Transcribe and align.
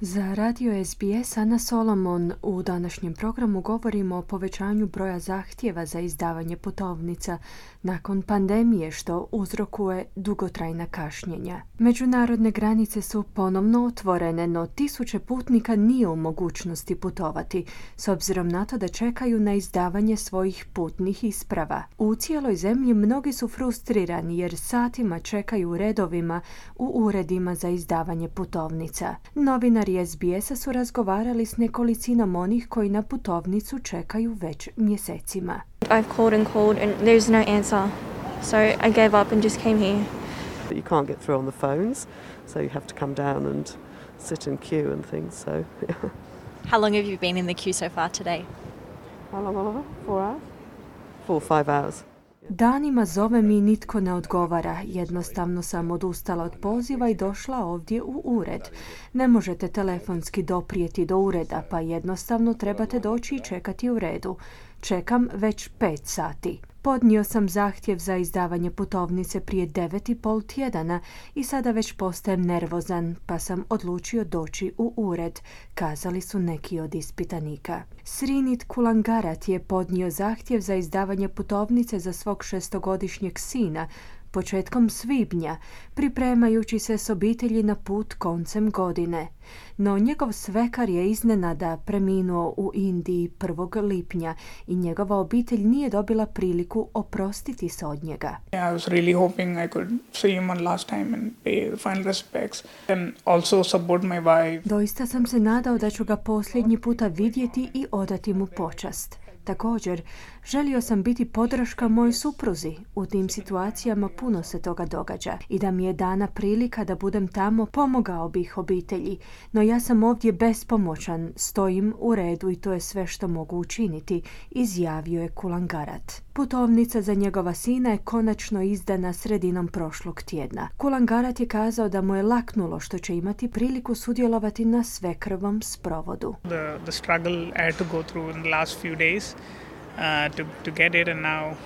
Za 0.00 0.34
radio 0.34 0.84
SBS 0.84 1.36
Ana 1.36 1.58
Solomon 1.58 2.32
u 2.42 2.62
današnjem 2.62 3.14
programu 3.14 3.60
govorimo 3.60 4.16
o 4.16 4.22
povećanju 4.22 4.86
broja 4.86 5.18
zahtjeva 5.18 5.86
za 5.86 6.00
izdavanje 6.00 6.56
putovnica 6.56 7.38
nakon 7.82 8.22
pandemije 8.22 8.90
što 8.90 9.28
uzrokuje 9.32 10.04
dugotrajna 10.16 10.86
kašnjenja. 10.86 11.62
Međunarodne 11.78 12.50
granice 12.50 13.02
su 13.02 13.22
ponovno 13.22 13.84
otvorene, 13.84 14.46
no 14.46 14.66
tisuće 14.66 15.18
putnika 15.18 15.76
nije 15.76 16.08
u 16.08 16.16
mogućnosti 16.16 16.94
putovati, 16.94 17.64
s 17.96 18.08
obzirom 18.08 18.48
na 18.48 18.64
to 18.64 18.78
da 18.78 18.88
čekaju 18.88 19.40
na 19.40 19.54
izdavanje 19.54 20.16
svojih 20.16 20.66
putnih 20.72 21.24
isprava. 21.24 21.82
U 21.98 22.14
cijeloj 22.14 22.56
zemlji 22.56 22.94
mnogi 22.94 23.32
su 23.32 23.48
frustrirani 23.48 24.38
jer 24.38 24.56
satima 24.56 25.18
čekaju 25.18 25.70
u 25.70 25.76
redovima 25.76 26.40
u 26.76 26.86
uredima 27.04 27.54
za 27.54 27.68
izdavanje 27.68 28.28
putovnica. 28.28 29.14
Novinar 29.34 29.87
novinari 29.88 30.06
SBS-a 30.06 30.56
su 30.56 30.72
razgovarali 30.72 31.46
s 31.46 31.56
nekolicinom 31.56 32.36
onih 32.36 32.68
koji 32.68 32.88
na 32.90 33.02
putovnicu 33.02 33.78
čekaju 33.78 34.36
već 34.40 34.68
mjesecima. 34.76 35.60
I've 35.80 36.16
called 36.16 36.32
and 36.32 36.46
called 36.52 36.78
and 36.82 36.92
there's 37.02 37.32
no 37.32 37.58
answer. 37.58 37.88
So 38.42 38.56
I 38.56 38.92
gave 38.94 39.22
up 39.22 39.32
and 39.32 39.42
just 39.42 39.62
came 39.62 39.78
here. 39.78 40.04
You 40.70 40.82
can't 40.82 41.06
get 41.06 41.16
through 41.24 41.38
on 41.38 41.50
the 41.50 41.58
phones, 41.60 42.06
so 42.46 42.60
you 42.60 42.68
have 42.68 42.86
to 42.86 42.94
come 42.98 43.14
down 43.14 43.46
and 43.46 43.66
sit 44.18 44.46
in 44.46 44.58
queue 44.58 44.92
and 44.92 45.06
things. 45.10 45.44
So 45.44 45.64
How 46.70 46.80
long 46.80 46.94
have 46.94 47.10
you 47.10 47.18
been 47.18 47.36
in 47.36 47.46
the 47.46 47.54
queue 47.54 47.72
so 47.72 47.88
far 47.88 48.10
today? 48.10 48.44
How 49.32 49.42
long? 49.42 49.84
Four 50.06 50.20
hours? 50.20 50.42
Four, 51.26 51.36
or 51.36 51.40
five 51.40 51.68
hours. 51.68 52.04
Danima 52.42 53.04
zove 53.04 53.42
mi 53.42 53.60
nitko 53.60 54.00
ne 54.00 54.14
odgovara. 54.14 54.80
Jednostavno 54.84 55.62
sam 55.62 55.90
odustala 55.90 56.44
od 56.44 56.56
poziva 56.60 57.08
i 57.08 57.14
došla 57.14 57.64
ovdje 57.64 58.02
u 58.02 58.22
ured. 58.24 58.60
Ne 59.12 59.28
možete 59.28 59.68
telefonski 59.68 60.42
doprijeti 60.42 61.06
do 61.06 61.18
ureda, 61.18 61.62
pa 61.70 61.80
jednostavno 61.80 62.54
trebate 62.54 62.98
doći 63.00 63.34
i 63.34 63.40
čekati 63.40 63.90
u 63.90 63.98
redu. 63.98 64.36
Čekam 64.80 65.28
već 65.32 65.68
pet 65.78 66.00
sati. 66.06 66.60
Podnio 66.82 67.24
sam 67.24 67.48
zahtjev 67.48 67.98
za 67.98 68.16
izdavanje 68.16 68.70
putovnice 68.70 69.40
prije 69.40 69.66
devet 69.66 70.08
i 70.08 70.14
pol 70.14 70.42
tjedana 70.42 71.00
i 71.34 71.44
sada 71.44 71.70
već 71.70 71.92
postajem 71.92 72.42
nervozan, 72.42 73.16
pa 73.26 73.38
sam 73.38 73.64
odlučio 73.68 74.24
doći 74.24 74.72
u 74.78 74.94
ured, 74.96 75.40
kazali 75.74 76.20
su 76.20 76.38
neki 76.38 76.80
od 76.80 76.94
ispitanika. 76.94 77.82
Srinit 78.04 78.64
Kulangarat 78.64 79.48
je 79.48 79.58
podnio 79.58 80.10
zahtjev 80.10 80.60
za 80.60 80.74
izdavanje 80.74 81.28
putovnice 81.28 81.98
za 81.98 82.12
svog 82.12 82.44
šestogodišnjeg 82.44 83.38
sina, 83.38 83.88
početkom 84.30 84.90
svibnja, 84.90 85.56
pripremajući 85.94 86.78
se 86.78 86.98
s 86.98 87.10
obitelji 87.10 87.62
na 87.62 87.74
put 87.74 88.14
koncem 88.14 88.70
godine. 88.70 89.28
No 89.76 89.98
njegov 89.98 90.32
svekar 90.32 90.88
je 90.88 91.10
iznenada 91.10 91.76
preminuo 91.86 92.54
u 92.56 92.70
Indiji 92.74 93.30
1. 93.38 93.82
lipnja 93.82 94.34
i 94.66 94.76
njegova 94.76 95.16
obitelj 95.16 95.64
nije 95.64 95.90
dobila 95.90 96.26
priliku 96.26 96.88
oprostiti 96.94 97.68
se 97.68 97.86
od 97.86 98.04
njega. 98.04 98.36
I 98.52 98.56
was 98.56 98.88
really 98.88 99.18
hoping 99.18 99.58
I 99.58 99.68
could 99.72 99.88
see 100.12 100.32
him 100.32 100.50
one 100.50 100.60
last 100.60 100.88
time 100.88 101.06
and 101.14 101.32
pay 101.44 101.70
the 101.70 101.76
final 101.76 102.02
respects 102.02 102.64
and 102.88 103.12
also 103.24 103.64
support 103.64 104.02
my 104.02 104.22
wife. 104.22 104.62
Doista 104.64 105.06
sam 105.06 105.26
se 105.26 105.40
nadao 105.40 105.78
da 105.78 105.90
ću 105.90 106.04
ga 106.04 106.16
posljednji 106.16 106.78
puta 106.78 107.06
vidjeti 107.06 107.70
i 107.74 107.86
odati 107.92 108.34
mu 108.34 108.46
počast. 108.46 109.18
Također, 109.44 110.02
želio 110.50 110.80
sam 110.80 111.02
biti 111.02 111.24
podrška 111.24 111.88
moj 111.88 112.12
supruzi. 112.12 112.76
U 112.94 113.06
tim 113.06 113.28
situacijama 113.28 114.08
puno 114.08 114.42
se 114.42 114.62
toga 114.62 114.86
događa 114.86 115.38
i 115.48 115.58
da 115.58 115.70
mi 115.70 115.84
je 115.84 115.92
dana 115.92 116.26
prilika 116.26 116.84
da 116.84 116.94
budem 116.94 117.28
tamo, 117.28 117.66
pomogao 117.66 118.28
bih 118.28 118.58
obitelji. 118.58 119.18
No 119.52 119.62
ja 119.62 119.80
sam 119.80 120.02
ovdje 120.02 120.32
bespomoćan, 120.32 121.32
stojim 121.36 121.94
u 121.98 122.14
redu 122.14 122.50
i 122.50 122.56
to 122.56 122.72
je 122.72 122.80
sve 122.80 123.06
što 123.06 123.28
mogu 123.28 123.58
učiniti, 123.58 124.22
izjavio 124.50 125.22
je 125.22 125.28
Kulangarat. 125.28 126.12
Putovnica 126.32 127.02
za 127.02 127.14
njegova 127.14 127.54
sina 127.54 127.90
je 127.90 127.98
konačno 127.98 128.62
izdana 128.62 129.12
sredinom 129.12 129.68
prošlog 129.68 130.22
tjedna. 130.22 130.68
Kulangarat 130.76 131.40
je 131.40 131.48
kazao 131.48 131.88
da 131.88 132.02
mu 132.02 132.14
je 132.14 132.22
laknulo 132.22 132.80
što 132.80 132.98
će 132.98 133.16
imati 133.16 133.48
priliku 133.48 133.94
sudjelovati 133.94 134.64
na 134.64 134.84
svekrvom 134.84 135.62
sprovodu. 135.62 136.34
The, 136.42 136.78
the 136.82 136.92
struggle 136.92 137.32
I 137.32 137.62
had 137.62 137.74
to 137.78 137.84
go 137.92 138.02
through 138.02 138.36
in 138.36 138.42
the 138.42 138.50
last 138.50 138.84
few 138.84 138.96
days 138.96 139.34
uh, 139.98 140.28
to, 140.36 140.44
to 140.64 140.70
get 140.70 140.94
it 140.94 141.08
and 141.08 141.22
now 141.22 141.56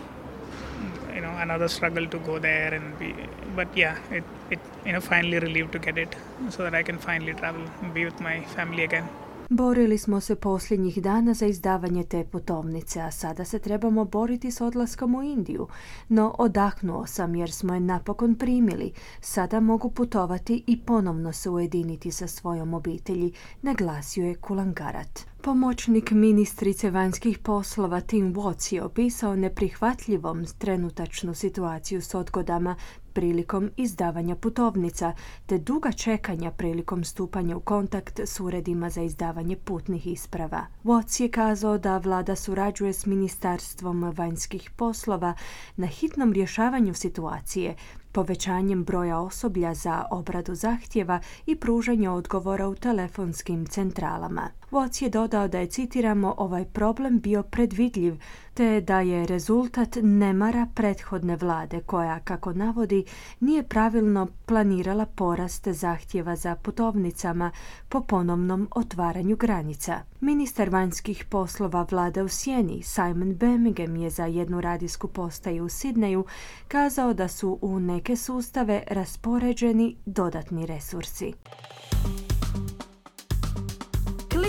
you 1.15 1.21
know 1.21 1.35
another 1.47 1.69
struggle 1.69 2.07
to 2.07 2.19
go 2.19 2.39
there 2.39 2.75
and 2.75 2.99
be 2.99 3.15
but 3.57 3.69
yeah 3.77 3.97
it, 4.11 4.25
it 4.51 4.61
you 4.87 4.93
know 4.93 5.01
finally 5.01 5.39
relieved 5.39 5.73
to 5.73 5.79
get 5.79 5.99
it 5.99 6.17
so 6.51 6.63
that 6.65 6.75
I 6.75 6.83
can 6.83 6.99
finally 6.99 7.35
travel 7.35 7.65
and 7.83 7.95
be 7.95 8.05
with 8.05 8.21
my 8.21 8.41
family 8.57 8.85
again. 8.85 9.09
Borili 9.53 9.99
smo 9.99 10.21
se 10.21 10.37
posljednjih 10.37 11.03
dana 11.03 11.35
za 11.35 11.47
izdavanje 11.47 12.05
te 12.05 12.25
putovnice, 12.25 13.01
a 13.01 13.11
sada 13.11 13.45
se 13.45 13.59
trebamo 13.59 14.05
boriti 14.05 14.51
s 14.51 14.61
odlaskom 14.61 15.15
u 15.15 15.23
Indiju. 15.23 15.69
No 16.09 16.35
odahnuo 16.39 17.07
sam 17.07 17.35
jer 17.35 17.53
smo 17.53 17.75
je 17.75 17.81
napokon 17.81 18.35
primili. 18.35 18.93
Sada 19.21 19.61
mogu 19.61 19.91
putovati 19.91 20.65
i 20.67 20.81
ponovno 20.81 21.33
se 21.33 21.51
ujediniti 21.51 22.11
sa 22.11 22.27
svojom 22.27 22.75
obitelji, 22.75 23.33
naglasio 23.63 24.27
je 24.27 24.35
Kulangarat. 24.35 25.21
Pomoćnik 25.45 26.11
ministrice 26.11 26.91
vanjskih 26.91 27.39
poslova 27.39 28.01
Tim 28.01 28.35
Watts 28.35 28.75
je 28.75 28.83
opisao 28.83 29.37
neprihvatljivom 29.37 30.45
trenutačnu 30.59 31.35
situaciju 31.35 32.03
s 32.03 32.15
odgodama 32.15 32.77
prilikom 33.13 33.71
izdavanja 33.77 34.37
putovnica 34.37 35.13
te 35.47 35.59
duga 35.59 35.93
čekanja 35.93 36.51
prilikom 36.51 37.05
stupanja 37.05 37.57
u 37.57 37.61
kontakt 37.61 38.21
s 38.21 38.41
uredima 38.41 38.91
za 38.91 39.03
izdavanje 39.03 39.57
putnih 39.57 40.07
isprava. 40.07 40.67
Watts 40.85 41.23
je 41.23 41.31
kazao 41.31 41.79
da 41.79 41.99
vlada 41.99 42.37
surađuje 42.37 42.93
s 42.93 43.07
Ministarstvom 43.07 44.13
vanjskih 44.17 44.71
poslova 44.77 45.35
na 45.77 45.87
hitnom 45.87 46.33
rješavanju 46.33 46.95
situacije 46.95 47.77
povećanjem 48.13 48.85
broja 48.85 49.19
osoblja 49.19 49.75
za 49.75 50.05
obradu 50.11 50.55
zahtjeva 50.55 51.21
i 51.47 51.57
pružanje 51.57 52.11
odgovora 52.11 52.69
u 52.69 52.75
telefonskim 52.75 53.67
centralama. 53.67 54.62
Watts 54.73 55.03
je 55.03 55.09
dodao 55.11 55.49
da 55.49 55.59
je, 55.59 55.67
citiramo, 55.67 56.35
ovaj 56.39 56.65
problem 56.65 57.21
bio 57.21 57.43
predvidljiv, 57.43 58.15
te 58.55 58.81
da 58.81 59.01
je 59.01 59.27
rezultat 59.27 59.97
nemara 60.03 60.67
prethodne 60.75 61.37
vlade 61.37 61.81
koja, 61.81 62.21
kako 62.21 62.53
navodi, 62.53 63.05
nije 63.41 63.63
pravilno 63.63 64.29
planirala 64.47 65.07
porast 65.07 65.69
zahtjeva 65.69 66.37
za 66.37 66.57
putovnicama 66.57 67.51
po 67.89 68.01
ponovnom 68.01 68.69
otvaranju 68.75 69.37
granica. 69.37 70.01
Ministar 70.21 70.71
vanjskih 70.71 71.25
poslova 71.25 71.87
vlade 71.91 72.23
u 72.23 72.29
Sjeni, 72.29 72.83
Simon 72.83 73.35
Birmingham, 73.35 73.97
je 73.97 74.11
za 74.11 74.27
jednu 74.27 74.61
radijsku 74.61 75.09
postaju 75.09 75.65
u 75.65 75.69
Sidneju 75.69 76.25
kazao 76.69 77.15
da 77.15 77.29
su 77.29 77.59
u 77.63 77.81
neke 77.81 78.17
sustave 78.17 78.83
raspoređeni 78.89 79.97
dodatni 80.07 80.67
resursi. 80.67 81.33